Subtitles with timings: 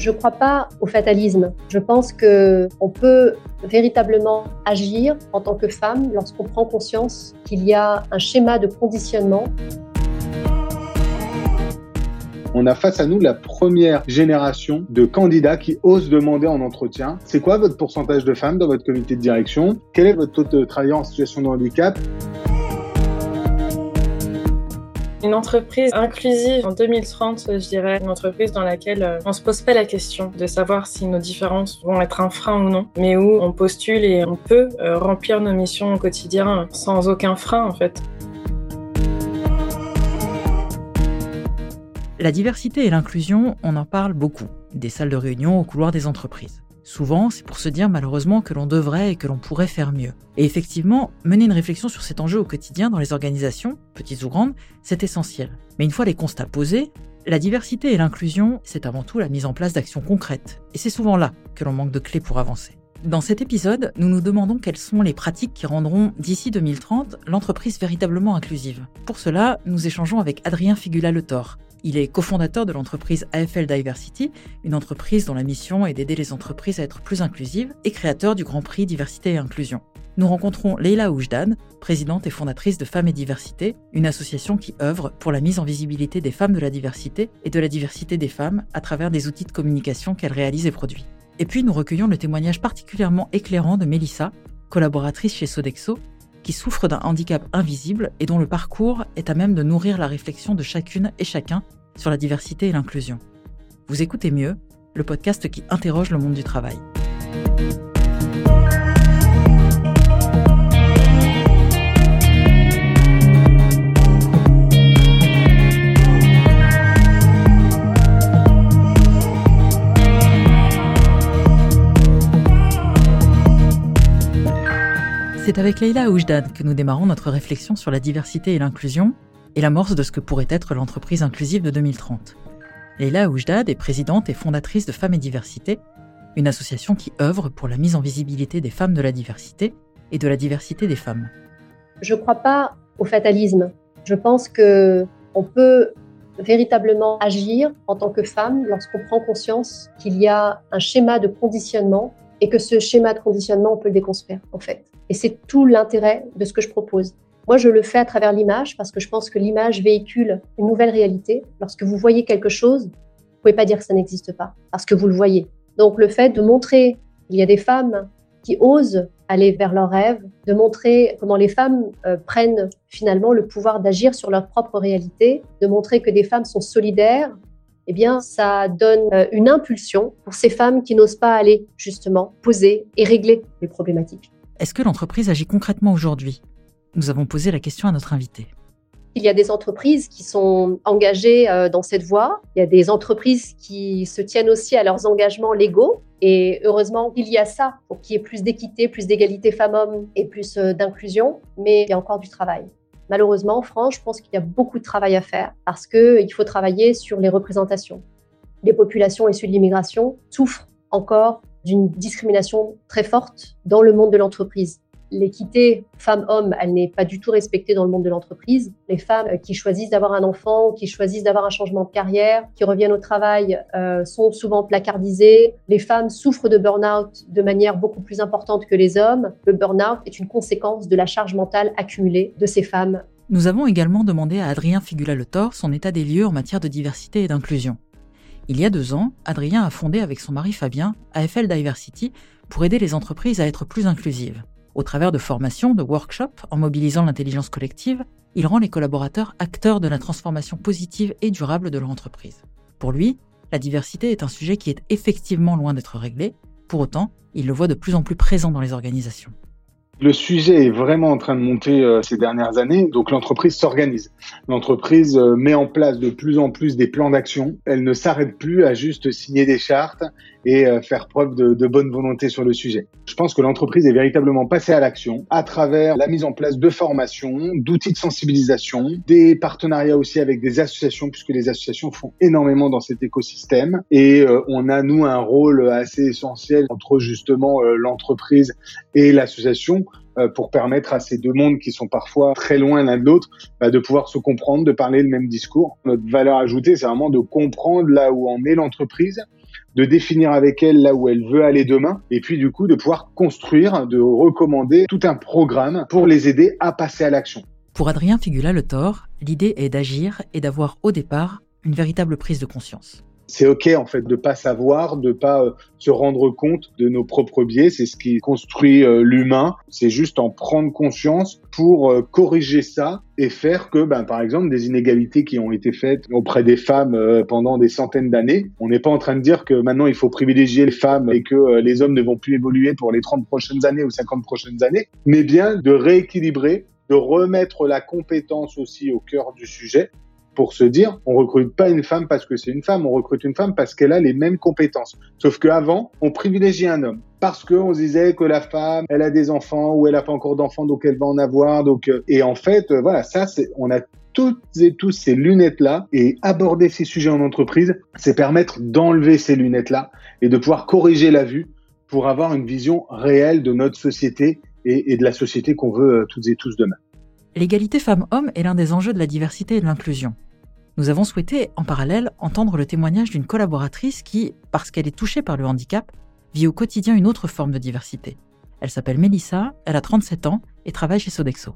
[0.00, 1.52] Je ne crois pas au fatalisme.
[1.68, 7.74] Je pense qu'on peut véritablement agir en tant que femme lorsqu'on prend conscience qu'il y
[7.74, 9.44] a un schéma de conditionnement.
[12.54, 17.18] On a face à nous la première génération de candidats qui osent demander en entretien
[17.22, 19.76] c'est quoi votre pourcentage de femmes dans votre comité de direction?
[19.92, 21.98] Quel est votre taux de travailleurs en situation de handicap?
[25.22, 29.60] Une entreprise inclusive en 2030, je dirais, une entreprise dans laquelle euh, on se pose
[29.60, 33.16] pas la question de savoir si nos différences vont être un frein ou non, mais
[33.16, 37.64] où on postule et on peut euh, remplir nos missions au quotidien sans aucun frein
[37.64, 38.02] en fait.
[42.18, 46.06] La diversité et l'inclusion, on en parle beaucoup, des salles de réunion au couloir des
[46.06, 46.62] entreprises.
[46.90, 50.12] Souvent, c'est pour se dire malheureusement que l'on devrait et que l'on pourrait faire mieux.
[50.36, 54.28] Et effectivement, mener une réflexion sur cet enjeu au quotidien dans les organisations, petites ou
[54.28, 55.56] grandes, c'est essentiel.
[55.78, 56.90] Mais une fois les constats posés,
[57.28, 60.62] la diversité et l'inclusion, c'est avant tout la mise en place d'actions concrètes.
[60.74, 62.76] Et c'est souvent là que l'on manque de clés pour avancer.
[63.04, 67.78] Dans cet épisode, nous nous demandons quelles sont les pratiques qui rendront d'ici 2030 l'entreprise
[67.78, 68.84] véritablement inclusive.
[69.06, 71.22] Pour cela, nous échangeons avec Adrien Figula-Le
[71.84, 74.30] il est cofondateur de l'entreprise AFL Diversity,
[74.64, 78.34] une entreprise dont la mission est d'aider les entreprises à être plus inclusives, et créateur
[78.34, 79.80] du Grand Prix Diversité et Inclusion.
[80.16, 85.12] Nous rencontrons Leila Oujdan, présidente et fondatrice de Femmes et Diversité, une association qui œuvre
[85.18, 88.28] pour la mise en visibilité des femmes de la diversité et de la diversité des
[88.28, 91.06] femmes à travers des outils de communication qu'elle réalise et produit.
[91.38, 94.32] Et puis nous recueillons le témoignage particulièrement éclairant de Mélissa,
[94.68, 95.98] collaboratrice chez Sodexo,
[96.42, 100.06] qui souffre d'un handicap invisible et dont le parcours est à même de nourrir la
[100.06, 101.62] réflexion de chacune et chacun
[101.96, 103.18] sur la diversité et l'inclusion.
[103.88, 104.56] Vous écoutez mieux,
[104.94, 106.78] le podcast qui interroge le monde du travail.
[125.50, 129.14] C'est avec Leila Oujdan que nous démarrons notre réflexion sur la diversité et l'inclusion
[129.56, 132.36] et l'amorce de ce que pourrait être l'entreprise inclusive de 2030.
[133.00, 135.80] Leila Oujdan est présidente et fondatrice de Femmes et Diversité,
[136.36, 139.74] une association qui œuvre pour la mise en visibilité des femmes de la diversité
[140.12, 141.28] et de la diversité des femmes.
[142.00, 143.72] Je ne crois pas au fatalisme.
[144.04, 145.94] Je pense que on peut
[146.38, 151.26] véritablement agir en tant que femme lorsqu'on prend conscience qu'il y a un schéma de
[151.26, 154.84] conditionnement et que ce schéma de conditionnement, on peut le déconstruire en fait.
[155.08, 157.14] Et c'est tout l'intérêt de ce que je propose.
[157.48, 160.66] Moi, je le fais à travers l'image parce que je pense que l'image véhicule une
[160.66, 161.42] nouvelle réalité.
[161.60, 164.94] Lorsque vous voyez quelque chose, vous pouvez pas dire que ça n'existe pas parce que
[164.94, 165.48] vous le voyez.
[165.76, 166.96] Donc, le fait de montrer
[167.28, 168.08] qu'il y a des femmes
[168.42, 173.46] qui osent aller vers leurs rêves, de montrer comment les femmes euh, prennent finalement le
[173.46, 177.30] pouvoir d'agir sur leur propre réalité, de montrer que des femmes sont solidaires,
[177.90, 182.34] eh bien, ça donne euh, une impulsion pour ces femmes qui n'osent pas aller justement
[182.40, 184.30] poser et régler les problématiques.
[184.60, 186.40] Est-ce que l'entreprise agit concrètement aujourd'hui?
[186.94, 188.46] Nous avons posé la question à notre invité.
[189.16, 192.40] Il y a des entreprises qui sont engagées euh, dans cette voie.
[192.54, 196.04] Il y a des entreprises qui se tiennent aussi à leurs engagements légaux.
[196.20, 200.06] Et heureusement, il y a ça pour qu'il y ait plus d'équité, plus d'égalité femmes-hommes
[200.14, 201.40] et plus euh, d'inclusion.
[201.58, 202.66] Mais il y a encore du travail.
[203.10, 206.32] Malheureusement, en France, je pense qu'il y a beaucoup de travail à faire parce qu'il
[206.32, 208.02] faut travailler sur les représentations.
[208.62, 214.16] Les populations issues de l'immigration souffrent encore d'une discrimination très forte dans le monde de
[214.16, 214.80] l'entreprise.
[215.10, 218.72] L'équité femmes-hommes, elle n'est pas du tout respectée dans le monde de l'entreprise.
[218.88, 222.64] Les femmes qui choisissent d'avoir un enfant, qui choisissent d'avoir un changement de carrière, qui
[222.64, 225.54] reviennent au travail, euh, sont souvent placardisées.
[225.68, 229.32] Les femmes souffrent de burn-out de manière beaucoup plus importante que les hommes.
[229.46, 233.02] Le burn-out est une conséquence de la charge mentale accumulée de ces femmes.
[233.28, 237.22] Nous avons également demandé à Adrien Figula-Le son état des lieux en matière de diversité
[237.22, 237.76] et d'inclusion.
[238.48, 242.12] Il y a deux ans, Adrien a fondé avec son mari Fabien AFL Diversity
[242.48, 244.42] pour aider les entreprises à être plus inclusives.
[244.74, 248.04] Au travers de formations, de workshops, en mobilisant l'intelligence collective,
[248.34, 252.42] il rend les collaborateurs acteurs de la transformation positive et durable de leur entreprise.
[252.78, 253.18] Pour lui,
[253.52, 256.34] la diversité est un sujet qui est effectivement loin d'être réglé,
[256.68, 259.32] pour autant, il le voit de plus en plus présent dans les organisations.
[260.02, 264.10] Le sujet est vraiment en train de monter euh, ces dernières années, donc l'entreprise s'organise.
[264.48, 267.58] L'entreprise euh, met en place de plus en plus des plans d'action.
[267.66, 270.02] Elle ne s'arrête plus à juste signer des chartes
[270.46, 272.86] et euh, faire preuve de, de, bonne volonté sur le sujet.
[273.04, 276.56] Je pense que l'entreprise est véritablement passée à l'action à travers la mise en place
[276.56, 282.14] de formations, d'outils de sensibilisation, des partenariats aussi avec des associations, puisque les associations font
[282.22, 283.82] énormément dans cet écosystème.
[283.90, 288.54] Et on a, nous, un rôle assez essentiel entre justement l'entreprise
[288.94, 289.89] et l'association euh,
[290.34, 293.28] pour permettre à ces deux mondes qui sont parfois très loin l'un de l'autre
[293.60, 295.78] bah, de pouvoir se comprendre, de parler le même discours.
[295.84, 299.20] Notre valeur ajoutée, c'est vraiment de comprendre là où en est l'entreprise
[299.76, 302.74] de définir avec elle là où elle veut aller demain, et puis du coup de
[302.74, 307.42] pouvoir construire, de recommander tout un programme pour les aider à passer à l'action.
[307.74, 312.40] Pour Adrien Figula Le Thor, l'idée est d'agir et d'avoir au départ une véritable prise
[312.40, 316.72] de conscience c'est ok en fait de pas savoir, de pas euh, se rendre compte
[316.78, 317.70] de nos propres biais.
[317.70, 319.54] C'est ce qui construit euh, l'humain.
[319.68, 324.50] C'est juste en prendre conscience pour euh, corriger ça et faire que, ben, par exemple,
[324.50, 326.98] des inégalités qui ont été faites auprès des femmes
[327.28, 330.08] pendant des centaines d'années, on n'est pas en train de dire que maintenant il faut
[330.08, 333.66] privilégier les femmes et que les hommes ne vont plus évoluer pour les 30 prochaines
[333.66, 339.00] années ou 50 prochaines années, mais bien de rééquilibrer de remettre la compétence aussi au
[339.00, 339.90] cœur du sujet
[340.40, 343.24] pour se dire on recrute pas une femme parce que c'est une femme, on recrute
[343.24, 344.98] une femme parce qu'elle a les mêmes compétences.
[345.18, 349.10] Sauf qu'avant, on privilégiait un homme parce qu'on se disait que la femme, elle a
[349.10, 351.62] des enfants ou elle a pas encore d'enfants donc elle va en avoir.
[351.62, 353.26] Donc euh, et en fait, euh, voilà, ça
[353.58, 353.80] on a
[354.14, 359.36] toutes et tous ces lunettes-là et aborder ces sujets en entreprise, c'est permettre d'enlever ces
[359.36, 359.90] lunettes-là
[360.22, 361.48] et de pouvoir corriger la vue
[361.86, 366.00] pour avoir une vision réelle de notre société et, et de la société qu'on veut
[366.00, 366.76] euh, toutes et tous demain.
[367.36, 370.14] L'égalité femmes-hommes est l'un des enjeux de la diversité et de l'inclusion.
[370.80, 375.20] Nous avons souhaité, en parallèle, entendre le témoignage d'une collaboratrice qui, parce qu'elle est touchée
[375.20, 375.92] par le handicap,
[376.32, 378.16] vit au quotidien une autre forme de diversité.
[378.62, 381.54] Elle s'appelle Mélissa, elle a 37 ans et travaille chez Sodexo.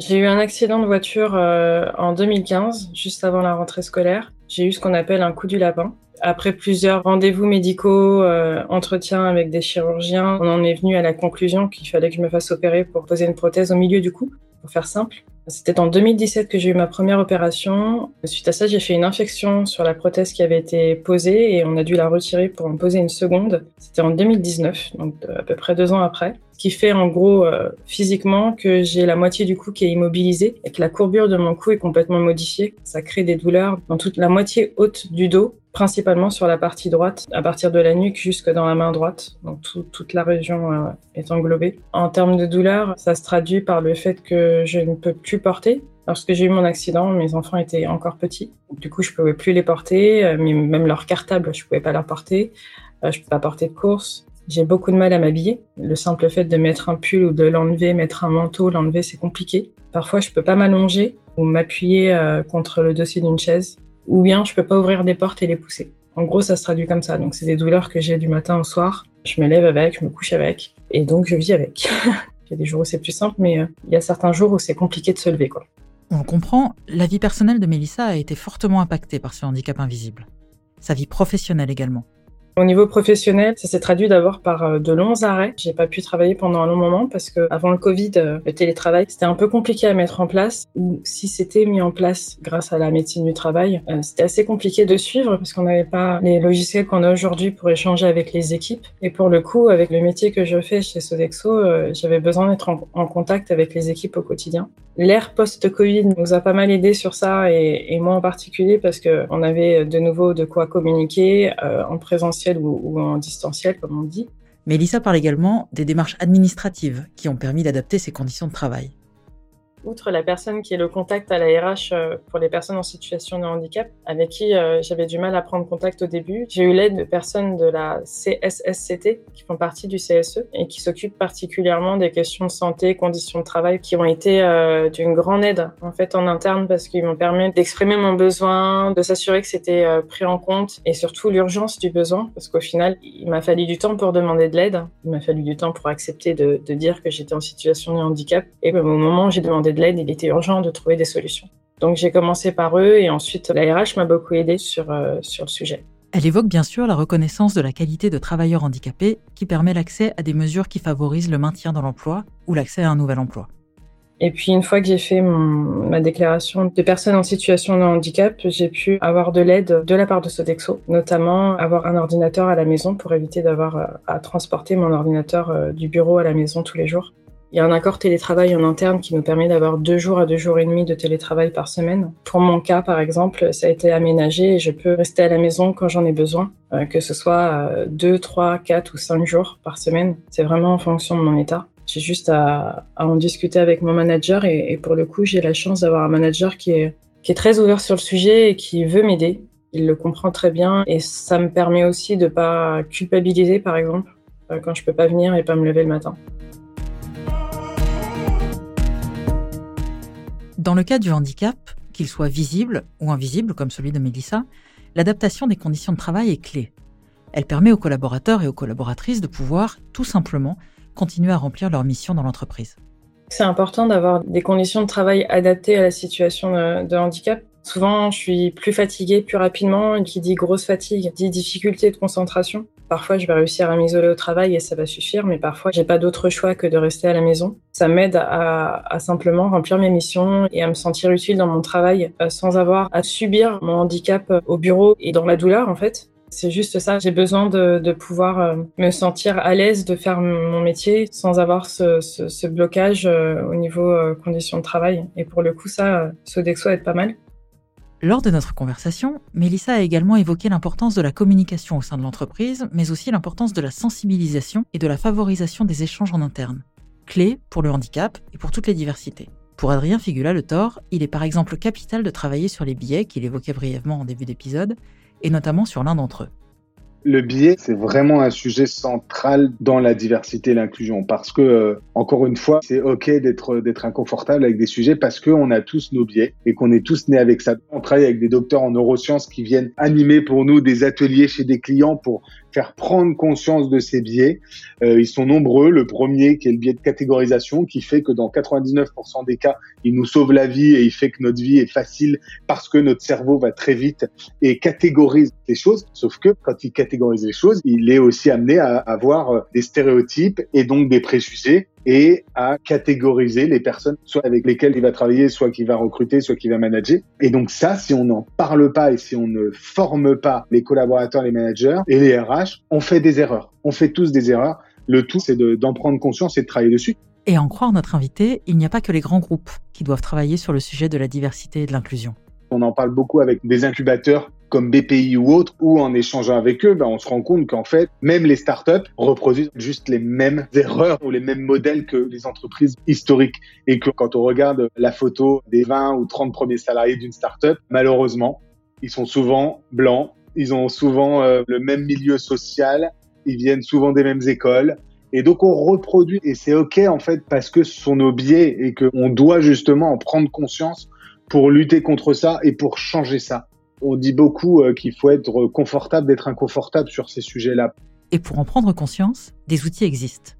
[0.00, 4.32] J'ai eu un accident de voiture euh, en 2015, juste avant la rentrée scolaire.
[4.48, 5.94] J'ai eu ce qu'on appelle un coup du lapin.
[6.22, 11.12] Après plusieurs rendez-vous médicaux, euh, entretiens avec des chirurgiens, on en est venu à la
[11.12, 14.10] conclusion qu'il fallait que je me fasse opérer pour poser une prothèse au milieu du
[14.10, 14.32] cou
[14.64, 15.24] pour faire simple.
[15.46, 18.12] C'était en 2017 que j'ai eu ma première opération.
[18.24, 21.66] Suite à ça, j'ai fait une infection sur la prothèse qui avait été posée et
[21.66, 23.66] on a dû la retirer pour en poser une seconde.
[23.76, 26.32] C'était en 2019, donc à peu près deux ans après.
[26.54, 29.90] Ce qui fait en gros euh, physiquement que j'ai la moitié du cou qui est
[29.90, 32.76] immobilisée et que la courbure de mon cou est complètement modifiée.
[32.84, 36.88] Ça crée des douleurs dans toute la moitié haute du dos principalement sur la partie
[36.88, 39.32] droite, à partir de la nuque jusque dans la main droite.
[39.42, 39.58] Donc
[39.90, 41.80] toute la région euh, est englobée.
[41.92, 45.40] En termes de douleur, ça se traduit par le fait que je ne peux plus
[45.40, 45.82] porter.
[46.06, 48.52] Lorsque j'ai eu mon accident, mes enfants étaient encore petits.
[48.70, 50.24] Du coup, je pouvais plus les porter.
[50.24, 52.52] Euh, même leur cartable, je pouvais pas leur porter.
[53.02, 54.26] Je peux pas porter de course.
[54.48, 55.60] J'ai beaucoup de mal à m'habiller.
[55.76, 59.16] Le simple fait de mettre un pull ou de l'enlever, mettre un manteau, l'enlever, c'est
[59.16, 59.72] compliqué.
[59.92, 62.16] Parfois, je peux pas m'allonger ou m'appuyer
[62.48, 63.76] contre le dossier d'une chaise
[64.06, 65.92] ou bien je peux pas ouvrir des portes et les pousser.
[66.16, 67.18] En gros, ça se traduit comme ça.
[67.18, 69.04] Donc, c'est des douleurs que j'ai du matin au soir.
[69.24, 71.88] Je me lève avec, je me couche avec, et donc je vis avec.
[72.46, 74.32] il y a des jours où c'est plus simple, mais euh, il y a certains
[74.32, 75.64] jours où c'est compliqué de se lever, quoi.
[76.10, 80.26] On comprend, la vie personnelle de Mélissa a été fortement impactée par ce handicap invisible.
[80.78, 82.04] Sa vie professionnelle également.
[82.56, 85.54] Au niveau professionnel, ça s'est traduit d'abord par euh, de longs arrêts.
[85.56, 88.52] J'ai pas pu travailler pendant un long moment parce que avant le Covid, euh, le
[88.52, 90.66] télétravail, c'était un peu compliqué à mettre en place.
[90.76, 94.44] Ou si c'était mis en place grâce à la médecine du travail, euh, c'était assez
[94.44, 98.32] compliqué de suivre parce qu'on n'avait pas les logiciels qu'on a aujourd'hui pour échanger avec
[98.32, 98.86] les équipes.
[99.02, 101.60] Et pour le coup, avec le métier que je fais chez Sodexo,
[101.92, 104.68] j'avais besoin d'être en, contact avec les équipes au quotidien.
[104.96, 109.26] L'ère post-Covid nous a pas mal aidé sur ça et, moi en particulier parce que
[109.30, 114.28] on avait de nouveau de quoi communiquer en présentiel ou, en distanciel, comme on dit.
[114.66, 118.92] Mélissa parle également des démarches administratives qui ont permis d'adapter ses conditions de travail
[119.84, 122.82] outre la personne qui est le contact à la RH euh, pour les personnes en
[122.82, 126.64] situation de handicap, avec qui euh, j'avais du mal à prendre contact au début, j'ai
[126.64, 131.18] eu l'aide de personnes de la CSSCT qui font partie du CSE et qui s'occupent
[131.18, 135.70] particulièrement des questions de santé, conditions de travail, qui ont été euh, d'une grande aide
[135.80, 139.84] en fait en interne parce qu'ils m'ont permis d'exprimer mon besoin, de s'assurer que c'était
[140.08, 143.78] pris en compte et surtout l'urgence du besoin parce qu'au final il m'a fallu du
[143.78, 147.10] temps pour demander de l'aide, il m'a fallu du temps pour accepter de, dire que
[147.10, 150.28] j'étais en situation de handicap et au moment où j'ai demandé de l'aide, il était
[150.28, 151.48] urgent de trouver des solutions.
[151.80, 155.44] Donc j'ai commencé par eux et ensuite la RH m'a beaucoup aidé sur, euh, sur
[155.44, 155.84] le sujet.
[156.12, 160.14] Elle évoque bien sûr la reconnaissance de la qualité de travailleur handicapé qui permet l'accès
[160.16, 163.48] à des mesures qui favorisent le maintien dans l'emploi ou l'accès à un nouvel emploi.
[164.20, 168.36] Et puis une fois que j'ai fait ma déclaration de personne en situation de handicap,
[168.44, 172.54] j'ai pu avoir de l'aide de la part de Sodexo, notamment avoir un ordinateur à
[172.54, 176.62] la maison pour éviter d'avoir à transporter mon ordinateur euh, du bureau à la maison
[176.62, 177.12] tous les jours.
[177.52, 180.26] Il y a un accord télétravail en interne qui nous permet d'avoir deux jours à
[180.26, 182.12] deux jours et demi de télétravail par semaine.
[182.24, 185.38] Pour mon cas, par exemple, ça a été aménagé et je peux rester à la
[185.38, 189.24] maison quand j'en ai besoin, euh, que ce soit euh, deux, trois, quatre ou cinq
[189.24, 190.16] jours par semaine.
[190.30, 191.68] C'est vraiment en fonction de mon état.
[191.86, 195.80] J'ai juste à, en discuter avec mon manager et, pour le coup, j'ai la chance
[195.80, 199.02] d'avoir un manager qui est, qui est très ouvert sur le sujet et qui veut
[199.02, 199.40] m'aider.
[199.72, 204.10] Il le comprend très bien et ça me permet aussi de pas culpabiliser, par exemple,
[204.50, 206.16] euh, quand je peux pas venir et pas me lever le matin.
[210.64, 211.56] Dans le cas du handicap,
[211.92, 214.44] qu'il soit visible ou invisible, comme celui de Mélissa,
[214.94, 216.72] l'adaptation des conditions de travail est clé.
[217.34, 220.56] Elle permet aux collaborateurs et aux collaboratrices de pouvoir, tout simplement,
[220.94, 222.76] continuer à remplir leur mission dans l'entreprise.
[223.28, 227.42] C'est important d'avoir des conditions de travail adaptées à la situation de, handicap.
[227.62, 230.02] Souvent, je suis plus fatiguée plus rapidement.
[230.02, 232.64] Qui dit grosse fatigue dit difficulté de concentration.
[232.88, 235.84] Parfois, je vais réussir à m'isoler au travail et ça va suffire, mais parfois, j'ai
[235.84, 237.56] pas d'autre choix que de rester à la maison.
[237.72, 241.62] Ça m'aide à, à, simplement remplir mes missions et à me sentir utile dans mon
[241.62, 245.74] travail euh, sans avoir à subir mon handicap au bureau et dans la douleur, en
[245.74, 246.08] fait.
[246.34, 246.98] C'est juste ça.
[246.98, 251.66] J'ai besoin de, pouvoir euh, me sentir à l'aise de faire mon métier sans avoir
[251.66, 255.06] ce, blocage euh, au niveau euh, conditions de travail.
[255.16, 257.14] Et pour le coup, ça, Sodexo aide pas mal.
[258.04, 262.02] Lors de notre conversation, Mélissa a également évoqué l'importance de la communication au sein de
[262.02, 266.64] l'entreprise, mais aussi l'importance de la sensibilisation et de la favorisation des échanges en interne,
[267.06, 269.30] clé pour le handicap et pour toutes les diversités.
[269.56, 273.06] Pour Adrien Figula Le Thor, il est par exemple capital de travailler sur les billets
[273.06, 274.76] qu'il évoquait brièvement en début d'épisode,
[275.22, 276.43] et notamment sur l'un d'entre eux.
[277.06, 281.74] Le biais, c'est vraiment un sujet central dans la diversité et l'inclusion parce que, euh,
[281.94, 285.92] encore une fois, c'est OK d'être d'être inconfortable avec des sujets parce qu'on a tous
[285.92, 287.56] nos biais et qu'on est tous nés avec ça.
[287.70, 291.44] On travaille avec des docteurs en neurosciences qui viennent animer pour nous des ateliers chez
[291.44, 292.22] des clients pour
[292.54, 294.40] faire prendre conscience de ces biais.
[294.82, 295.70] Euh, ils sont nombreux.
[295.70, 299.56] Le premier, qui est le biais de catégorisation, qui fait que dans 99% des cas,
[299.82, 302.78] il nous sauve la vie et il fait que notre vie est facile parce que
[302.78, 304.06] notre cerveau va très vite
[304.40, 305.86] et catégorise les choses.
[305.92, 310.40] Sauf que quand il catégorise les choses, il est aussi amené à avoir des stéréotypes
[310.52, 315.28] et donc des préjugés et à catégoriser les personnes, soit avec lesquelles il va travailler,
[315.28, 317.00] soit qu'il va recruter, soit qu'il va manager.
[317.20, 320.62] Et donc ça, si on n'en parle pas et si on ne forme pas les
[320.62, 323.52] collaborateurs, les managers et les RH, on fait des erreurs.
[323.64, 324.60] On fait tous des erreurs.
[324.86, 326.96] Le tout, c'est d'en prendre conscience et de travailler dessus.
[327.26, 330.02] Et en croire notre invité, il n'y a pas que les grands groupes qui doivent
[330.02, 332.14] travailler sur le sujet de la diversité et de l'inclusion.
[332.50, 336.64] On en parle beaucoup avec des incubateurs comme BPI ou autres, ou en échangeant avec
[336.64, 340.46] eux, ben, on se rend compte qu'en fait, même les startups reproduisent juste les mêmes
[340.54, 343.34] erreurs ou les mêmes modèles que les entreprises historiques.
[343.66, 347.58] Et que quand on regarde la photo des 20 ou 30 premiers salariés d'une startup,
[347.68, 348.42] malheureusement,
[348.80, 352.92] ils sont souvent blancs, ils ont souvent euh, le même milieu social,
[353.26, 354.76] ils viennent souvent des mêmes écoles.
[355.12, 358.56] Et donc on reproduit et c'est ok en fait parce que ce sont nos biais
[358.60, 360.88] et qu'on doit justement en prendre conscience
[361.28, 363.48] pour lutter contre ça et pour changer ça
[363.84, 367.74] on dit beaucoup euh, qu'il faut être confortable d'être inconfortable sur ces sujets-là.
[368.12, 370.32] Et pour en prendre conscience, des outils existent.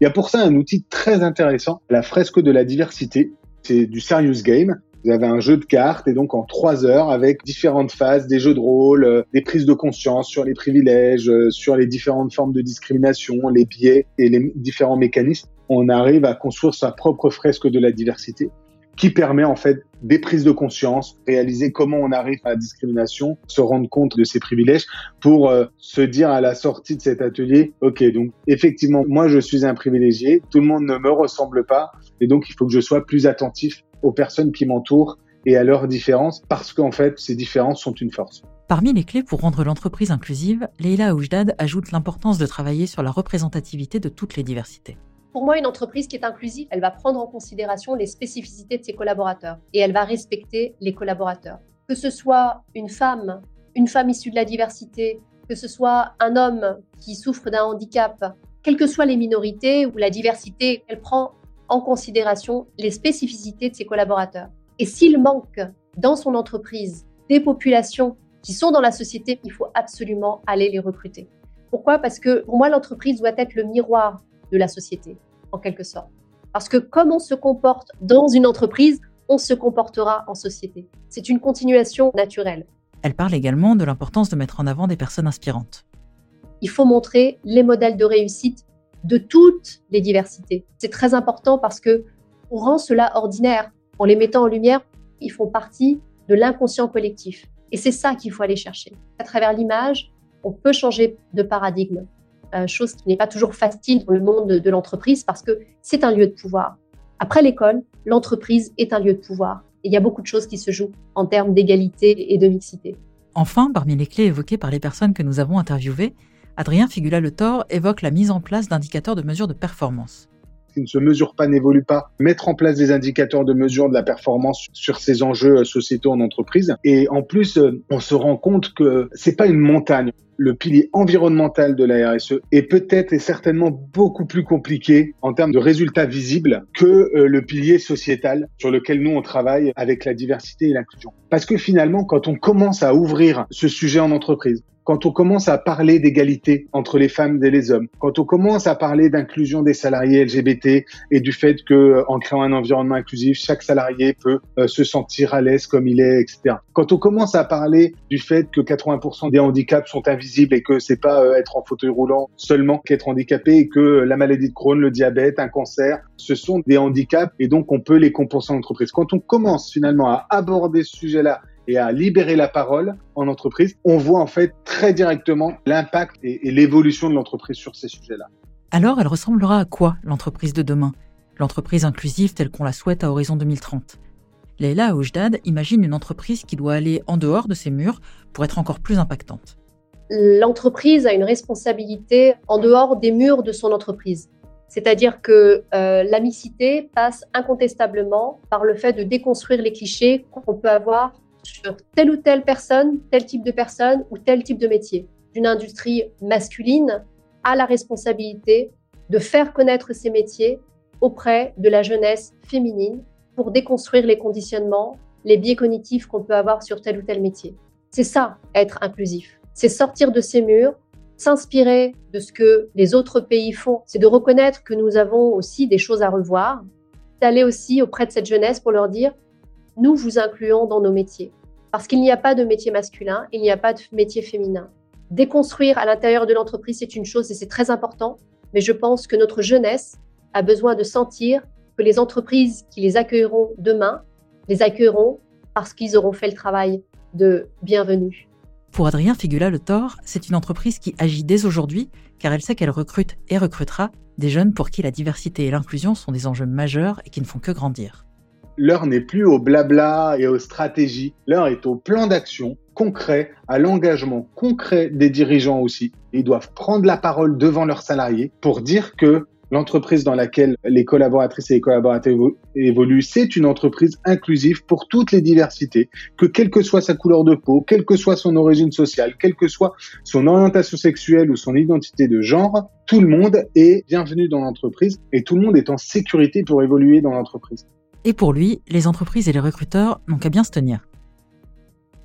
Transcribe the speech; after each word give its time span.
Il 0.00 0.04
y 0.04 0.06
a 0.06 0.10
pour 0.10 0.28
ça 0.28 0.42
un 0.42 0.54
outil 0.54 0.84
très 0.88 1.22
intéressant, 1.22 1.80
la 1.90 2.02
fresque 2.02 2.40
de 2.40 2.50
la 2.50 2.64
diversité. 2.64 3.32
C'est 3.62 3.86
du 3.86 4.00
serious 4.00 4.42
game. 4.42 4.80
Vous 5.04 5.12
avez 5.12 5.26
un 5.26 5.40
jeu 5.40 5.56
de 5.56 5.64
cartes 5.64 6.08
et 6.08 6.12
donc 6.12 6.34
en 6.34 6.42
trois 6.42 6.84
heures 6.84 7.10
avec 7.10 7.42
différentes 7.44 7.92
phases, 7.92 8.26
des 8.26 8.38
jeux 8.38 8.54
de 8.54 8.60
rôle, 8.60 9.04
euh, 9.04 9.22
des 9.32 9.40
prises 9.40 9.64
de 9.64 9.72
conscience 9.72 10.28
sur 10.28 10.44
les 10.44 10.52
privilèges, 10.52 11.28
euh, 11.28 11.50
sur 11.50 11.76
les 11.76 11.86
différentes 11.86 12.34
formes 12.34 12.52
de 12.52 12.60
discrimination, 12.60 13.48
les 13.48 13.64
biais 13.64 14.06
et 14.18 14.28
les 14.28 14.52
différents 14.56 14.98
mécanismes, 14.98 15.48
on 15.70 15.88
arrive 15.88 16.24
à 16.24 16.34
construire 16.34 16.74
sa 16.74 16.90
propre 16.90 17.30
fresque 17.30 17.68
de 17.68 17.78
la 17.78 17.92
diversité 17.92 18.50
qui 18.96 19.10
permet 19.10 19.44
en 19.44 19.56
fait 19.56 19.84
des 20.02 20.18
prises 20.18 20.44
de 20.44 20.50
conscience, 20.50 21.18
réaliser 21.26 21.72
comment 21.72 21.98
on 21.98 22.12
arrive 22.12 22.38
à 22.44 22.50
la 22.50 22.56
discrimination, 22.56 23.36
se 23.46 23.60
rendre 23.60 23.88
compte 23.88 24.16
de 24.16 24.24
ses 24.24 24.40
privilèges 24.40 24.86
pour 25.20 25.50
euh, 25.50 25.66
se 25.78 26.00
dire 26.00 26.30
à 26.30 26.40
la 26.40 26.54
sortie 26.54 26.96
de 26.96 27.02
cet 27.02 27.20
atelier, 27.20 27.72
ok, 27.80 28.02
donc 28.12 28.32
effectivement, 28.46 29.04
moi 29.06 29.28
je 29.28 29.38
suis 29.38 29.64
un 29.64 29.74
privilégié, 29.74 30.42
tout 30.50 30.60
le 30.60 30.66
monde 30.66 30.84
ne 30.84 30.96
me 30.98 31.10
ressemble 31.10 31.64
pas, 31.64 31.92
et 32.20 32.26
donc 32.26 32.48
il 32.48 32.54
faut 32.54 32.66
que 32.66 32.72
je 32.72 32.80
sois 32.80 33.04
plus 33.04 33.26
attentif 33.26 33.84
aux 34.02 34.12
personnes 34.12 34.52
qui 34.52 34.66
m'entourent 34.66 35.18
et 35.46 35.56
à 35.56 35.64
leurs 35.64 35.88
différences, 35.88 36.42
parce 36.48 36.72
qu'en 36.72 36.92
fait, 36.92 37.18
ces 37.18 37.34
différences 37.34 37.82
sont 37.82 37.94
une 37.94 38.10
force. 38.10 38.42
Parmi 38.68 38.92
les 38.92 39.04
clés 39.04 39.22
pour 39.22 39.40
rendre 39.40 39.64
l'entreprise 39.64 40.10
inclusive, 40.10 40.68
Leila 40.78 41.14
Oujdad 41.14 41.54
ajoute 41.58 41.90
l'importance 41.90 42.38
de 42.38 42.46
travailler 42.46 42.86
sur 42.86 43.02
la 43.02 43.10
représentativité 43.10 43.98
de 43.98 44.08
toutes 44.08 44.36
les 44.36 44.44
diversités. 44.44 44.96
Pour 45.32 45.44
moi, 45.44 45.58
une 45.58 45.66
entreprise 45.66 46.08
qui 46.08 46.16
est 46.16 46.24
inclusive, 46.24 46.66
elle 46.70 46.80
va 46.80 46.90
prendre 46.90 47.20
en 47.20 47.26
considération 47.26 47.94
les 47.94 48.06
spécificités 48.06 48.78
de 48.78 48.84
ses 48.84 48.94
collaborateurs 48.94 49.58
et 49.72 49.78
elle 49.78 49.92
va 49.92 50.02
respecter 50.02 50.74
les 50.80 50.92
collaborateurs. 50.92 51.60
Que 51.88 51.94
ce 51.94 52.10
soit 52.10 52.62
une 52.74 52.88
femme, 52.88 53.40
une 53.76 53.86
femme 53.86 54.10
issue 54.10 54.30
de 54.30 54.34
la 54.34 54.44
diversité, 54.44 55.20
que 55.48 55.54
ce 55.54 55.68
soit 55.68 56.14
un 56.18 56.34
homme 56.34 56.78
qui 56.98 57.14
souffre 57.14 57.48
d'un 57.48 57.62
handicap, 57.62 58.34
quelles 58.64 58.76
que 58.76 58.88
soient 58.88 59.06
les 59.06 59.16
minorités 59.16 59.86
ou 59.86 59.96
la 59.96 60.10
diversité, 60.10 60.84
elle 60.88 61.00
prend 61.00 61.32
en 61.68 61.80
considération 61.80 62.66
les 62.76 62.90
spécificités 62.90 63.70
de 63.70 63.76
ses 63.76 63.84
collaborateurs. 63.84 64.48
Et 64.80 64.84
s'il 64.84 65.20
manque 65.20 65.60
dans 65.96 66.16
son 66.16 66.34
entreprise 66.34 67.06
des 67.28 67.38
populations 67.38 68.16
qui 68.42 68.52
sont 68.52 68.72
dans 68.72 68.80
la 68.80 68.90
société, 68.90 69.38
il 69.44 69.52
faut 69.52 69.68
absolument 69.74 70.42
aller 70.48 70.70
les 70.70 70.80
recruter. 70.80 71.28
Pourquoi? 71.70 71.98
Parce 71.98 72.18
que 72.18 72.40
pour 72.40 72.56
moi, 72.56 72.68
l'entreprise 72.68 73.20
doit 73.20 73.32
être 73.36 73.54
le 73.54 73.62
miroir 73.62 74.24
de 74.52 74.58
la 74.58 74.68
société, 74.68 75.16
en 75.52 75.58
quelque 75.58 75.84
sorte. 75.84 76.10
Parce 76.52 76.68
que 76.68 76.76
comme 76.76 77.12
on 77.12 77.18
se 77.18 77.34
comporte 77.34 77.90
dans 78.00 78.28
une 78.28 78.46
entreprise, 78.46 79.00
on 79.28 79.38
se 79.38 79.54
comportera 79.54 80.24
en 80.26 80.34
société. 80.34 80.88
C'est 81.08 81.28
une 81.28 81.38
continuation 81.38 82.10
naturelle. 82.16 82.66
Elle 83.02 83.14
parle 83.14 83.34
également 83.34 83.76
de 83.76 83.84
l'importance 83.84 84.28
de 84.28 84.36
mettre 84.36 84.60
en 84.60 84.66
avant 84.66 84.86
des 84.86 84.96
personnes 84.96 85.26
inspirantes. 85.26 85.86
Il 86.60 86.68
faut 86.68 86.84
montrer 86.84 87.38
les 87.44 87.62
modèles 87.62 87.96
de 87.96 88.04
réussite 88.04 88.66
de 89.04 89.16
toutes 89.16 89.80
les 89.90 90.00
diversités. 90.00 90.66
C'est 90.78 90.90
très 90.90 91.14
important 91.14 91.58
parce 91.58 91.80
que 91.80 92.04
on 92.50 92.56
rend 92.56 92.78
cela 92.78 93.12
ordinaire. 93.14 93.70
En 93.98 94.04
les 94.04 94.16
mettant 94.16 94.42
en 94.42 94.46
lumière, 94.46 94.80
ils 95.20 95.30
font 95.30 95.46
partie 95.46 96.00
de 96.28 96.34
l'inconscient 96.34 96.88
collectif. 96.88 97.46
Et 97.72 97.76
c'est 97.76 97.92
ça 97.92 98.14
qu'il 98.14 98.32
faut 98.32 98.42
aller 98.42 98.56
chercher. 98.56 98.96
À 99.18 99.24
travers 99.24 99.52
l'image, 99.52 100.12
on 100.42 100.52
peut 100.52 100.72
changer 100.72 101.16
de 101.34 101.42
paradigme. 101.42 102.06
Euh, 102.54 102.66
chose 102.66 102.94
qui 102.94 103.06
n'est 103.06 103.16
pas 103.16 103.28
toujours 103.28 103.54
facile 103.54 104.04
dans 104.04 104.12
le 104.12 104.20
monde 104.20 104.48
de, 104.48 104.70
l'entreprise 104.70 105.22
parce 105.22 105.42
que 105.42 105.60
c'est 105.82 106.02
un 106.02 106.10
lieu 106.10 106.26
de 106.26 106.32
pouvoir. 106.32 106.76
Après 107.18 107.42
l'école, 107.42 107.82
l'entreprise 108.04 108.72
est 108.76 108.92
un 108.92 108.98
lieu 108.98 109.12
de 109.12 109.18
pouvoir. 109.18 109.62
Et 109.84 109.88
il 109.88 109.92
y 109.92 109.96
a 109.96 110.00
beaucoup 110.00 110.22
de 110.22 110.26
choses 110.26 110.46
qui 110.46 110.58
se 110.58 110.70
jouent 110.70 110.90
en 111.14 111.26
termes 111.26 111.54
d'égalité 111.54 112.32
et 112.32 112.38
de 112.38 112.48
mixité. 112.48 112.96
Enfin, 113.34 113.70
parmi 113.72 113.94
les 113.94 114.06
clés 114.06 114.24
évoquées 114.24 114.58
par 114.58 114.70
les 114.70 114.80
personnes 114.80 115.14
que 115.14 115.22
nous 115.22 115.38
avons 115.38 115.58
interviewées, 115.58 116.14
Adrien 116.56 116.88
Figula-Le 116.88 117.30
Thor 117.30 117.64
évoque 117.70 118.02
la 118.02 118.10
mise 118.10 118.30
en 118.30 118.40
place 118.40 118.68
d'indicateurs 118.68 119.14
de 119.14 119.22
mesure 119.22 119.46
de 119.46 119.52
performance 119.52 120.29
qui 120.70 120.80
ne 120.80 120.86
se 120.86 120.98
mesure 120.98 121.34
pas 121.34 121.46
n'évolue 121.46 121.84
pas, 121.84 122.10
mettre 122.18 122.48
en 122.48 122.54
place 122.54 122.76
des 122.76 122.92
indicateurs 122.92 123.44
de 123.44 123.52
mesure 123.52 123.88
de 123.88 123.94
la 123.94 124.02
performance 124.02 124.68
sur 124.72 124.98
ces 124.98 125.22
enjeux 125.22 125.58
euh, 125.58 125.64
sociétaux 125.64 126.12
en 126.12 126.20
entreprise. 126.20 126.74
Et 126.84 127.08
en 127.08 127.22
plus, 127.22 127.58
euh, 127.58 127.82
on 127.90 128.00
se 128.00 128.14
rend 128.14 128.36
compte 128.36 128.72
que 128.74 129.08
c'est 129.12 129.36
pas 129.36 129.46
une 129.46 129.58
montagne. 129.58 130.12
Le 130.36 130.54
pilier 130.54 130.88
environnemental 130.94 131.76
de 131.76 131.84
la 131.84 132.12
RSE 132.12 132.40
est 132.50 132.62
peut-être 132.62 133.12
et 133.12 133.18
certainement 133.18 133.70
beaucoup 133.70 134.24
plus 134.24 134.42
compliqué 134.42 135.14
en 135.20 135.34
termes 135.34 135.52
de 135.52 135.58
résultats 135.58 136.06
visibles 136.06 136.64
que 136.74 136.86
euh, 136.86 137.26
le 137.26 137.42
pilier 137.42 137.78
sociétal 137.78 138.48
sur 138.56 138.70
lequel 138.70 139.02
nous 139.02 139.10
on 139.10 139.20
travaille 139.20 139.72
avec 139.76 140.06
la 140.06 140.14
diversité 140.14 140.70
et 140.70 140.72
l'inclusion. 140.72 141.12
Parce 141.28 141.44
que 141.44 141.58
finalement, 141.58 142.04
quand 142.04 142.26
on 142.26 142.36
commence 142.36 142.82
à 142.82 142.94
ouvrir 142.94 143.46
ce 143.50 143.68
sujet 143.68 144.00
en 144.00 144.12
entreprise, 144.12 144.64
quand 144.90 145.06
on 145.06 145.12
commence 145.12 145.46
à 145.46 145.56
parler 145.56 146.00
d'égalité 146.00 146.66
entre 146.72 146.98
les 146.98 147.08
femmes 147.08 147.44
et 147.44 147.50
les 147.52 147.70
hommes, 147.70 147.86
quand 148.00 148.18
on 148.18 148.24
commence 148.24 148.66
à 148.66 148.74
parler 148.74 149.08
d'inclusion 149.08 149.62
des 149.62 149.72
salariés 149.72 150.24
LGBT 150.24 150.84
et 151.12 151.20
du 151.20 151.30
fait 151.30 151.62
que 151.62 151.74
euh, 151.74 152.04
en 152.08 152.18
créant 152.18 152.42
un 152.42 152.52
environnement 152.52 152.96
inclusif, 152.96 153.38
chaque 153.38 153.62
salarié 153.62 154.14
peut 154.20 154.40
euh, 154.58 154.66
se 154.66 154.82
sentir 154.82 155.32
à 155.32 155.42
l'aise 155.42 155.68
comme 155.68 155.86
il 155.86 156.00
est, 156.00 156.20
etc. 156.20 156.56
Quand 156.72 156.90
on 156.90 156.98
commence 156.98 157.36
à 157.36 157.44
parler 157.44 157.94
du 158.10 158.18
fait 158.18 158.50
que 158.50 158.60
80% 158.60 159.30
des 159.30 159.38
handicaps 159.38 159.88
sont 159.88 160.08
invisibles 160.08 160.56
et 160.56 160.62
que 160.64 160.80
c'est 160.80 161.00
pas 161.00 161.22
euh, 161.22 161.36
être 161.36 161.56
en 161.56 161.62
fauteuil 161.62 161.90
roulant 161.90 162.28
seulement 162.34 162.78
qu'être 162.78 163.06
handicapé 163.06 163.58
et 163.58 163.68
que 163.68 163.78
la 163.78 164.16
maladie 164.16 164.48
de 164.48 164.54
Crohn, 164.54 164.80
le 164.80 164.90
diabète, 164.90 165.38
un 165.38 165.48
cancer, 165.48 166.00
ce 166.16 166.34
sont 166.34 166.62
des 166.66 166.78
handicaps 166.78 167.32
et 167.38 167.46
donc 167.46 167.70
on 167.70 167.78
peut 167.78 167.94
les 167.96 168.10
compenser 168.10 168.52
en 168.52 168.56
entreprise. 168.56 168.90
Quand 168.90 169.12
on 169.12 169.20
commence 169.20 169.70
finalement 169.72 170.08
à 170.08 170.26
aborder 170.30 170.82
ce 170.82 170.96
sujet-là 170.96 171.42
et 171.68 171.78
à 171.78 171.92
libérer 171.92 172.36
la 172.36 172.48
parole 172.48 172.94
en 173.14 173.28
entreprise, 173.28 173.76
on 173.84 173.98
voit 173.98 174.20
en 174.20 174.26
fait 174.26 174.54
très 174.64 174.92
directement 174.92 175.54
l'impact 175.66 176.16
et, 176.22 176.50
l'évolution 176.50 177.08
de 177.10 177.14
l'entreprise 177.14 177.56
sur 177.56 177.76
ces 177.76 177.88
sujets-là. 177.88 178.26
Alors, 178.70 179.00
elle 179.00 179.08
ressemblera 179.08 179.58
à 179.58 179.64
quoi 179.64 179.96
l'entreprise 180.02 180.52
de 180.52 180.62
demain? 180.62 180.92
L'entreprise 181.38 181.84
inclusive 181.84 182.34
telle 182.34 182.50
qu'on 182.50 182.64
la 182.64 182.72
souhaite 182.72 183.04
à 183.04 183.10
horizon 183.10 183.36
2030 183.36 183.98
Leila 184.60 184.94
Oujdad 184.94 185.38
imagine 185.46 185.82
une 185.84 185.94
entreprise 185.94 186.44
qui 186.44 186.54
doit 186.54 186.74
aller 186.74 187.02
en 187.06 187.16
dehors 187.16 187.48
de 187.48 187.54
ses 187.54 187.70
murs 187.70 188.00
pour 188.34 188.44
être 188.44 188.58
encore 188.58 188.78
plus 188.78 188.98
impactante. 188.98 189.56
L'entreprise 190.10 191.06
a 191.06 191.14
une 191.14 191.24
responsabilité 191.24 192.34
en 192.46 192.58
dehors 192.58 192.96
des 192.96 193.10
murs 193.10 193.42
de 193.42 193.52
son 193.52 193.72
entreprise. 193.72 194.28
C'est-à-dire 194.68 195.22
que 195.22 195.64
euh, 195.74 196.02
la 196.04 196.20
mixité 196.20 196.90
passe 196.94 197.24
incontestablement 197.32 198.40
par 198.50 198.64
le 198.64 198.74
fait 198.74 198.92
de 198.92 199.02
déconstruire 199.02 199.62
les 199.62 199.72
clichés 199.72 200.26
qu'on 200.30 200.54
peut 200.54 200.68
avoir 200.68 201.14
sur 201.52 201.76
telle 201.94 202.10
ou 202.10 202.16
telle 202.16 202.42
personne, 202.42 203.00
tel 203.10 203.26
type 203.26 203.44
de 203.44 203.50
personne 203.50 204.04
ou 204.10 204.18
tel 204.18 204.42
type 204.42 204.58
de 204.58 204.68
métier. 204.68 205.08
Une 205.34 205.46
industrie 205.46 206.04
masculine 206.20 207.04
a 207.44 207.56
la 207.56 207.64
responsabilité 207.64 208.72
de 209.08 209.18
faire 209.18 209.52
connaître 209.52 209.92
ces 209.92 210.10
métiers 210.10 210.60
auprès 211.00 211.54
de 211.56 211.68
la 211.68 211.82
jeunesse 211.82 212.32
féminine 212.42 213.02
pour 213.36 213.50
déconstruire 213.50 214.06
les 214.06 214.18
conditionnements, 214.18 214.96
les 215.24 215.36
biais 215.36 215.56
cognitifs 215.56 216.06
qu'on 216.06 216.22
peut 216.22 216.34
avoir 216.34 216.62
sur 216.62 216.80
tel 216.80 216.98
ou 216.98 217.02
tel 217.02 217.20
métier. 217.20 217.54
C'est 217.90 218.04
ça, 218.04 218.38
être 218.54 218.78
inclusif. 218.82 219.40
C'est 219.54 219.68
sortir 219.68 220.12
de 220.12 220.20
ces 220.20 220.42
murs, 220.42 220.74
s'inspirer 221.16 221.94
de 222.12 222.20
ce 222.20 222.32
que 222.32 222.68
les 222.74 222.94
autres 222.94 223.20
pays 223.20 223.52
font. 223.52 223.82
C'est 223.86 223.98
de 223.98 224.06
reconnaître 224.06 224.62
que 224.62 224.74
nous 224.74 224.96
avons 224.96 225.34
aussi 225.34 225.66
des 225.66 225.78
choses 225.78 226.02
à 226.02 226.08
revoir, 226.08 226.62
d'aller 227.20 227.44
aussi 227.44 227.82
auprès 227.82 228.06
de 228.06 228.12
cette 228.12 228.26
jeunesse 228.26 228.60
pour 228.60 228.72
leur 228.72 228.88
dire, 228.88 229.12
nous 229.76 229.94
vous 229.94 230.18
incluons 230.18 230.66
dans 230.66 230.80
nos 230.80 230.92
métiers. 230.92 231.32
Parce 231.72 231.86
qu'il 231.86 232.00
n'y 232.00 232.10
a 232.10 232.16
pas 232.16 232.34
de 232.34 232.44
métier 232.44 232.72
masculin, 232.72 233.26
il 233.32 233.40
n'y 233.40 233.50
a 233.50 233.56
pas 233.56 233.72
de 233.72 233.80
métier 233.92 234.22
féminin. 234.22 234.70
Déconstruire 235.10 235.78
à 235.78 235.86
l'intérieur 235.86 236.26
de 236.26 236.34
l'entreprise, 236.34 236.78
c'est 236.78 236.96
une 236.96 237.04
chose 237.04 237.30
et 237.30 237.34
c'est 237.34 237.46
très 237.46 237.70
important, 237.70 238.16
mais 238.54 238.60
je 238.60 238.72
pense 238.72 239.06
que 239.06 239.16
notre 239.16 239.42
jeunesse 239.42 239.96
a 240.34 240.42
besoin 240.42 240.74
de 240.74 240.82
sentir 240.82 241.42
que 241.76 241.82
les 241.82 241.98
entreprises 241.98 242.64
qui 242.70 242.80
les 242.80 242.96
accueilleront 242.96 243.50
demain 243.58 244.02
les 244.48 244.62
accueilleront 244.62 245.20
parce 245.54 245.72
qu'ils 245.72 245.96
auront 245.96 246.12
fait 246.12 246.28
le 246.28 246.34
travail 246.34 246.82
de 247.14 247.48
bienvenue. 247.62 248.28
Pour 248.72 248.86
Adrien 248.86 249.14
Figula 249.14 249.50
Le 249.50 249.58
Thor, 249.58 249.96
c'est 250.04 250.28
une 250.28 250.34
entreprise 250.34 250.78
qui 250.78 250.94
agit 250.98 251.24
dès 251.24 251.44
aujourd'hui 251.44 251.90
car 252.18 252.32
elle 252.32 252.42
sait 252.42 252.54
qu'elle 252.54 252.70
recrute 252.70 253.16
et 253.28 253.38
recrutera 253.38 253.90
des 254.18 254.28
jeunes 254.28 254.54
pour 254.54 254.70
qui 254.70 254.82
la 254.82 254.90
diversité 254.90 255.46
et 255.46 255.50
l'inclusion 255.50 255.94
sont 255.94 256.12
des 256.12 256.26
enjeux 256.26 256.46
majeurs 256.46 257.00
et 257.04 257.10
qui 257.10 257.20
ne 257.20 257.26
font 257.26 257.38
que 257.38 257.52
grandir. 257.52 258.04
L'heure 258.62 258.84
n'est 258.84 259.00
plus 259.00 259.24
au 259.24 259.38
blabla 259.38 260.16
et 260.18 260.26
aux 260.26 260.38
stratégies, 260.38 261.14
l'heure 261.26 261.46
est 261.46 261.64
au 261.64 261.76
plan 261.76 262.06
d'action 262.06 262.58
concret, 262.74 263.30
à 263.48 263.58
l'engagement 263.58 264.28
concret 264.34 264.90
des 264.90 265.08
dirigeants 265.08 265.60
aussi. 265.60 265.92
Ils 266.12 266.24
doivent 266.24 266.52
prendre 266.52 266.84
la 266.84 266.98
parole 266.98 267.38
devant 267.38 267.64
leurs 267.64 267.80
salariés 267.80 268.30
pour 268.42 268.60
dire 268.60 268.96
que 268.96 269.26
l'entreprise 269.50 270.04
dans 270.04 270.14
laquelle 270.14 270.56
les 270.62 270.84
collaboratrices 270.84 271.50
et 271.50 271.54
les 271.54 271.60
collaborateurs 271.62 272.18
évoluent, 272.54 273.00
c'est 273.00 273.34
une 273.34 273.46
entreprise 273.46 273.98
inclusive 274.04 274.62
pour 274.66 274.88
toutes 274.88 275.10
les 275.10 275.22
diversités, 275.22 275.88
que 276.18 276.26
quelle 276.26 276.50
que 276.50 276.60
soit 276.60 276.82
sa 276.82 276.92
couleur 276.92 277.24
de 277.24 277.36
peau, 277.36 277.62
quelle 277.66 277.86
que 277.86 277.96
soit 277.96 278.16
son 278.16 278.36
origine 278.36 278.72
sociale, 278.72 279.14
quelle 279.18 279.36
que 279.36 279.48
soit 279.48 279.72
son 280.04 280.26
orientation 280.26 280.76
sexuelle 280.76 281.30
ou 281.30 281.36
son 281.36 281.56
identité 281.56 282.08
de 282.08 282.20
genre, 282.20 282.70
tout 282.86 283.00
le 283.00 283.08
monde 283.08 283.42
est 283.54 283.86
bienvenu 283.88 284.28
dans 284.28 284.40
l'entreprise 284.40 285.00
et 285.14 285.22
tout 285.22 285.36
le 285.36 285.46
monde 285.46 285.56
est 285.56 285.70
en 285.70 285.78
sécurité 285.78 286.42
pour 286.42 286.62
évoluer 286.62 287.00
dans 287.00 287.12
l'entreprise. 287.12 287.66
Et 288.04 288.12
pour 288.12 288.32
lui, 288.32 288.62
les 288.68 288.86
entreprises 288.86 289.28
et 289.28 289.32
les 289.32 289.40
recruteurs 289.40 290.00
n'ont 290.08 290.18
qu'à 290.18 290.30
bien 290.30 290.44
se 290.44 290.50
tenir. 290.50 290.86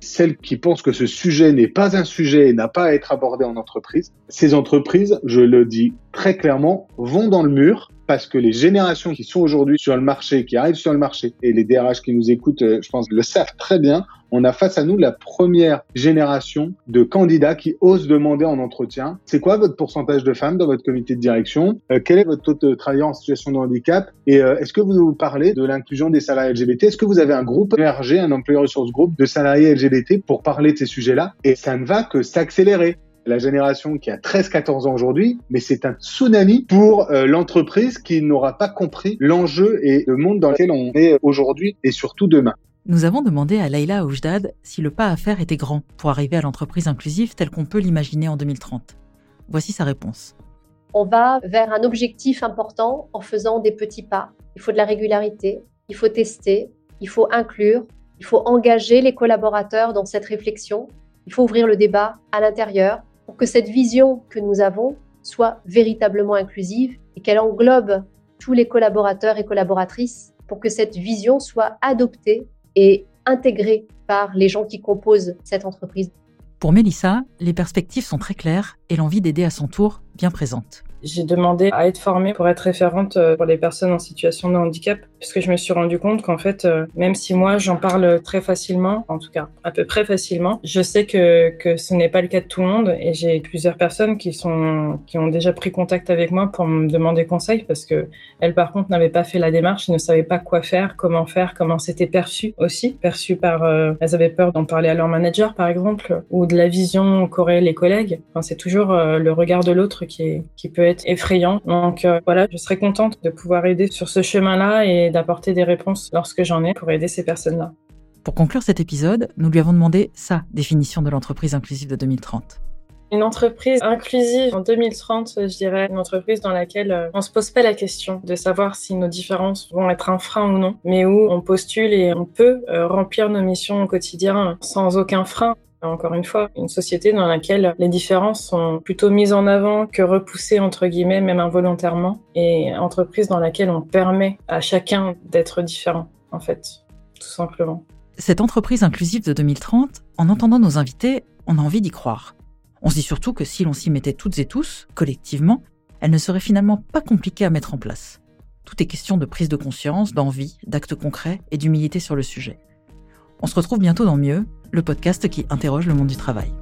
Celles 0.00 0.36
qui 0.36 0.56
pensent 0.56 0.82
que 0.82 0.92
ce 0.92 1.06
sujet 1.06 1.52
n'est 1.52 1.68
pas 1.68 1.96
un 1.96 2.04
sujet 2.04 2.48
et 2.48 2.52
n'a 2.52 2.68
pas 2.68 2.84
à 2.84 2.92
être 2.92 3.12
abordé 3.12 3.44
en 3.44 3.56
entreprise, 3.56 4.12
ces 4.28 4.52
entreprises, 4.52 5.18
je 5.24 5.40
le 5.40 5.64
dis 5.64 5.94
très 6.12 6.36
clairement, 6.36 6.86
vont 6.98 7.28
dans 7.28 7.42
le 7.42 7.50
mur 7.50 7.90
parce 8.06 8.26
que 8.26 8.38
les 8.38 8.52
générations 8.52 9.12
qui 9.12 9.24
sont 9.24 9.40
aujourd'hui 9.40 9.78
sur 9.78 9.96
le 9.96 10.02
marché, 10.02 10.44
qui 10.44 10.56
arrivent 10.56 10.74
sur 10.74 10.92
le 10.92 10.98
marché, 10.98 11.34
et 11.42 11.52
les 11.52 11.64
DRH 11.64 12.02
qui 12.02 12.12
nous 12.12 12.30
écoutent, 12.30 12.62
euh, 12.62 12.80
je 12.82 12.88
pense, 12.88 13.06
le 13.10 13.22
savent 13.22 13.54
très 13.58 13.78
bien, 13.78 14.06
on 14.30 14.44
a 14.44 14.52
face 14.52 14.78
à 14.78 14.84
nous 14.84 14.96
la 14.96 15.12
première 15.12 15.82
génération 15.94 16.72
de 16.88 17.02
candidats 17.02 17.54
qui 17.54 17.76
osent 17.80 18.08
demander 18.08 18.44
en 18.44 18.58
entretien, 18.58 19.18
c'est 19.24 19.40
quoi 19.40 19.56
votre 19.56 19.76
pourcentage 19.76 20.24
de 20.24 20.34
femmes 20.34 20.58
dans 20.58 20.66
votre 20.66 20.82
comité 20.82 21.14
de 21.14 21.20
direction? 21.20 21.80
Euh, 21.92 22.00
Quel 22.04 22.18
est 22.18 22.24
votre 22.24 22.42
taux 22.42 22.54
de 22.54 22.74
travailleurs 22.74 23.08
en 23.08 23.14
situation 23.14 23.52
de 23.52 23.56
handicap? 23.56 24.10
Et 24.26 24.42
euh, 24.42 24.58
est-ce 24.58 24.72
que 24.72 24.80
vous 24.80 24.94
vous 24.94 25.14
parlez 25.14 25.52
de 25.52 25.64
l'inclusion 25.64 26.10
des 26.10 26.20
salariés 26.20 26.52
LGBT 26.52 26.84
Est-ce 26.84 26.96
que 26.96 27.04
vous 27.04 27.18
avez 27.18 27.34
un 27.34 27.44
groupe 27.44 27.78
ERG, 27.78 28.18
un 28.18 28.32
employeur 28.32 28.62
ressource 28.62 28.90
group 28.90 29.16
de 29.16 29.26
salariés 29.26 29.74
LGBT 29.74 30.24
pour 30.26 30.42
parler 30.42 30.72
de 30.72 30.78
ces 30.78 30.86
sujets-là? 30.86 31.34
Et 31.44 31.54
ça 31.54 31.76
ne 31.76 31.84
va 31.84 32.02
que 32.02 32.22
s'accélérer 32.22 32.98
la 33.26 33.38
génération 33.38 33.98
qui 33.98 34.10
a 34.10 34.16
13-14 34.16 34.86
ans 34.86 34.94
aujourd'hui, 34.94 35.38
mais 35.50 35.60
c'est 35.60 35.84
un 35.84 35.94
tsunami 35.94 36.62
pour 36.62 37.10
euh, 37.10 37.26
l'entreprise 37.26 37.98
qui 37.98 38.22
n'aura 38.22 38.56
pas 38.56 38.68
compris 38.68 39.16
l'enjeu 39.20 39.80
et 39.82 40.04
le 40.06 40.16
monde 40.16 40.38
dans 40.38 40.52
lequel 40.52 40.70
on 40.70 40.92
est 40.94 41.18
aujourd'hui 41.22 41.76
et 41.82 41.90
surtout 41.90 42.28
demain. 42.28 42.54
Nous 42.86 43.04
avons 43.04 43.22
demandé 43.22 43.58
à 43.58 43.68
Leila 43.68 44.04
Oujdad 44.04 44.54
si 44.62 44.80
le 44.80 44.92
pas 44.92 45.08
à 45.08 45.16
faire 45.16 45.40
était 45.40 45.56
grand 45.56 45.82
pour 45.96 46.10
arriver 46.10 46.36
à 46.36 46.40
l'entreprise 46.40 46.86
inclusive 46.86 47.34
telle 47.34 47.50
qu'on 47.50 47.64
peut 47.64 47.80
l'imaginer 47.80 48.28
en 48.28 48.36
2030. 48.36 48.96
Voici 49.48 49.72
sa 49.72 49.82
réponse. 49.82 50.36
On 50.94 51.04
va 51.04 51.40
vers 51.42 51.72
un 51.72 51.82
objectif 51.82 52.44
important 52.44 53.08
en 53.12 53.20
faisant 53.20 53.58
des 53.58 53.72
petits 53.72 54.04
pas. 54.04 54.30
Il 54.54 54.62
faut 54.62 54.70
de 54.70 54.76
la 54.76 54.84
régularité, 54.84 55.60
il 55.88 55.96
faut 55.96 56.08
tester, 56.08 56.70
il 57.00 57.08
faut 57.08 57.26
inclure, 57.32 57.84
il 58.20 58.24
faut 58.24 58.42
engager 58.46 59.00
les 59.00 59.14
collaborateurs 59.14 59.92
dans 59.92 60.04
cette 60.04 60.24
réflexion, 60.24 60.86
il 61.26 61.32
faut 61.32 61.42
ouvrir 61.42 61.66
le 61.66 61.76
débat 61.76 62.14
à 62.30 62.40
l'intérieur 62.40 63.02
pour 63.26 63.36
que 63.36 63.46
cette 63.46 63.68
vision 63.68 64.22
que 64.28 64.38
nous 64.38 64.60
avons 64.60 64.96
soit 65.22 65.60
véritablement 65.66 66.34
inclusive 66.34 66.96
et 67.16 67.20
qu'elle 67.20 67.38
englobe 67.38 68.04
tous 68.38 68.52
les 68.52 68.68
collaborateurs 68.68 69.38
et 69.38 69.44
collaboratrices 69.44 70.32
pour 70.46 70.60
que 70.60 70.68
cette 70.68 70.96
vision 70.96 71.40
soit 71.40 71.76
adoptée 71.82 72.46
et 72.76 73.06
intégrée 73.24 73.86
par 74.06 74.32
les 74.34 74.48
gens 74.48 74.64
qui 74.64 74.80
composent 74.80 75.34
cette 75.42 75.64
entreprise. 75.64 76.12
Pour 76.60 76.72
Mélissa, 76.72 77.22
les 77.40 77.52
perspectives 77.52 78.04
sont 78.04 78.18
très 78.18 78.34
claires 78.34 78.78
et 78.88 78.96
l'envie 78.96 79.20
d'aider 79.20 79.44
à 79.44 79.50
son 79.50 79.66
tour 79.66 80.02
bien 80.16 80.30
présente. 80.30 80.84
J'ai 81.02 81.24
demandé 81.24 81.70
à 81.72 81.86
être 81.86 81.98
formée 81.98 82.32
pour 82.32 82.48
être 82.48 82.60
référente 82.60 83.16
euh, 83.16 83.36
pour 83.36 83.44
les 83.44 83.58
personnes 83.58 83.92
en 83.92 83.98
situation 83.98 84.50
de 84.50 84.56
handicap, 84.56 84.98
puisque 85.20 85.40
je 85.40 85.50
me 85.50 85.56
suis 85.56 85.72
rendu 85.72 85.98
compte 85.98 86.22
qu'en 86.22 86.38
fait, 86.38 86.64
euh, 86.64 86.86
même 86.94 87.14
si 87.14 87.34
moi 87.34 87.58
j'en 87.58 87.76
parle 87.76 88.20
très 88.22 88.40
facilement, 88.40 89.04
en 89.08 89.18
tout 89.18 89.30
cas 89.30 89.48
à 89.62 89.70
peu 89.70 89.84
près 89.84 90.04
facilement, 90.04 90.58
je 90.64 90.80
sais 90.80 91.04
que, 91.04 91.50
que 91.50 91.76
ce 91.76 91.94
n'est 91.94 92.08
pas 92.08 92.22
le 92.22 92.28
cas 92.28 92.40
de 92.40 92.46
tout 92.46 92.62
le 92.62 92.68
monde 92.68 92.96
et 92.98 93.12
j'ai 93.12 93.40
plusieurs 93.40 93.76
personnes 93.76 94.16
qui 94.16 94.32
sont 94.32 94.98
qui 95.06 95.18
ont 95.18 95.28
déjà 95.28 95.52
pris 95.52 95.70
contact 95.70 96.08
avec 96.08 96.30
moi 96.30 96.50
pour 96.50 96.66
me 96.66 96.88
demander 96.88 97.26
conseil 97.26 97.64
parce 97.64 97.84
que 97.84 98.08
elles 98.40 98.54
par 98.54 98.72
contre 98.72 98.90
n'avaient 98.90 99.10
pas 99.10 99.24
fait 99.24 99.38
la 99.38 99.50
démarche, 99.50 99.88
ne 99.90 99.98
savaient 99.98 100.22
pas 100.22 100.38
quoi 100.38 100.62
faire, 100.62 100.96
comment 100.96 101.26
faire, 101.26 101.54
comment 101.54 101.78
c'était 101.78 102.06
perçu 102.06 102.54
aussi, 102.56 102.92
perçu 102.94 103.36
par 103.36 103.64
euh, 103.64 103.92
elles 104.00 104.14
avaient 104.14 104.30
peur 104.30 104.52
d'en 104.52 104.64
parler 104.64 104.88
à 104.88 104.94
leur 104.94 105.08
manager 105.08 105.54
par 105.54 105.68
exemple 105.68 106.22
ou 106.30 106.46
de 106.46 106.56
la 106.56 106.68
vision 106.68 107.28
qu'auraient 107.28 107.60
les 107.60 107.74
collègues. 107.74 108.20
Enfin, 108.30 108.40
c'est 108.40 108.56
toujours 108.56 108.92
le 108.92 109.32
regard 109.32 109.62
de 109.62 109.72
l'autre 109.72 110.05
qui 110.06 110.22
est 110.22 110.44
qui 110.56 110.68
peut 110.68 110.84
être 110.84 111.02
effrayant. 111.06 111.60
Donc 111.66 112.04
euh, 112.04 112.20
voilà, 112.24 112.46
je 112.50 112.56
serais 112.56 112.78
contente 112.78 113.22
de 113.22 113.30
pouvoir 113.30 113.66
aider 113.66 113.88
sur 113.88 114.08
ce 114.08 114.22
chemin-là 114.22 114.84
et 114.84 115.10
d'apporter 115.10 115.52
des 115.52 115.64
réponses 115.64 116.10
lorsque 116.12 116.42
j'en 116.42 116.64
ai 116.64 116.74
pour 116.74 116.90
aider 116.90 117.08
ces 117.08 117.24
personnes-là. 117.24 117.72
Pour 118.24 118.34
conclure 118.34 118.62
cet 118.62 118.80
épisode, 118.80 119.28
nous 119.36 119.50
lui 119.50 119.60
avons 119.60 119.72
demandé 119.72 120.10
sa 120.14 120.42
définition 120.50 121.00
de 121.02 121.10
l'entreprise 121.10 121.54
inclusive 121.54 121.88
de 121.88 121.96
2030. 121.96 122.60
Une 123.12 123.22
entreprise 123.22 123.80
inclusive 123.82 124.52
en 124.52 124.60
2030, 124.60 125.34
je 125.36 125.56
dirais, 125.56 125.86
une 125.88 125.98
entreprise 125.98 126.40
dans 126.40 126.50
laquelle 126.50 126.90
euh, 126.90 127.08
on 127.14 127.20
se 127.20 127.30
pose 127.30 127.50
pas 127.50 127.62
la 127.62 127.72
question 127.72 128.20
de 128.24 128.34
savoir 128.34 128.74
si 128.74 128.96
nos 128.96 129.06
différences 129.06 129.70
vont 129.72 129.88
être 129.90 130.10
un 130.10 130.18
frein 130.18 130.52
ou 130.52 130.58
non, 130.58 130.74
mais 130.82 131.04
où 131.04 131.30
on 131.30 131.40
postule 131.40 131.92
et 131.92 132.12
on 132.14 132.24
peut 132.24 132.64
euh, 132.68 132.88
remplir 132.88 133.28
nos 133.28 133.42
missions 133.42 133.80
au 133.80 133.86
quotidien 133.86 134.58
sans 134.60 134.96
aucun 134.96 135.24
frein. 135.24 135.54
Encore 135.82 136.14
une 136.14 136.24
fois, 136.24 136.50
une 136.56 136.68
société 136.68 137.12
dans 137.12 137.26
laquelle 137.26 137.74
les 137.78 137.88
différences 137.88 138.42
sont 138.42 138.80
plutôt 138.82 139.10
mises 139.10 139.32
en 139.32 139.46
avant 139.46 139.86
que 139.86 140.02
repoussées, 140.02 140.58
entre 140.58 140.86
guillemets, 140.86 141.20
même 141.20 141.38
involontairement, 141.38 142.20
et 142.34 142.74
entreprise 142.76 143.28
dans 143.28 143.38
laquelle 143.38 143.70
on 143.70 143.82
permet 143.82 144.38
à 144.48 144.60
chacun 144.60 145.14
d'être 145.24 145.62
différent, 145.62 146.08
en 146.32 146.40
fait, 146.40 146.84
tout 147.20 147.28
simplement. 147.28 147.84
Cette 148.18 148.40
entreprise 148.40 148.82
inclusive 148.82 149.24
de 149.24 149.34
2030, 149.34 150.02
en 150.16 150.28
entendant 150.30 150.58
nos 150.58 150.78
invités, 150.78 151.24
on 151.46 151.58
a 151.58 151.62
envie 151.62 151.82
d'y 151.82 151.90
croire. 151.90 152.34
On 152.80 152.88
se 152.88 152.94
dit 152.94 153.02
surtout 153.02 153.34
que 153.34 153.44
si 153.44 153.64
l'on 153.64 153.74
s'y 153.74 153.90
mettait 153.90 154.14
toutes 154.14 154.38
et 154.38 154.46
tous, 154.46 154.88
collectivement, 154.94 155.62
elle 156.00 156.10
ne 156.10 156.18
serait 156.18 156.40
finalement 156.40 156.78
pas 156.78 157.00
compliquée 157.00 157.44
à 157.44 157.50
mettre 157.50 157.74
en 157.74 157.78
place. 157.78 158.20
Tout 158.64 158.82
est 158.82 158.86
question 158.86 159.16
de 159.16 159.26
prise 159.26 159.48
de 159.48 159.56
conscience, 159.56 160.12
d'envie, 160.12 160.58
d'actes 160.66 160.94
concrets 160.94 161.40
et 161.50 161.58
d'humilité 161.58 162.00
sur 162.00 162.16
le 162.16 162.22
sujet. 162.22 162.58
On 163.40 163.46
se 163.46 163.54
retrouve 163.54 163.78
bientôt 163.78 164.04
dans 164.04 164.16
Mieux, 164.16 164.46
le 164.70 164.82
podcast 164.82 165.28
qui 165.28 165.46
interroge 165.50 165.86
le 165.86 165.94
monde 165.94 166.08
du 166.08 166.16
travail. 166.16 166.52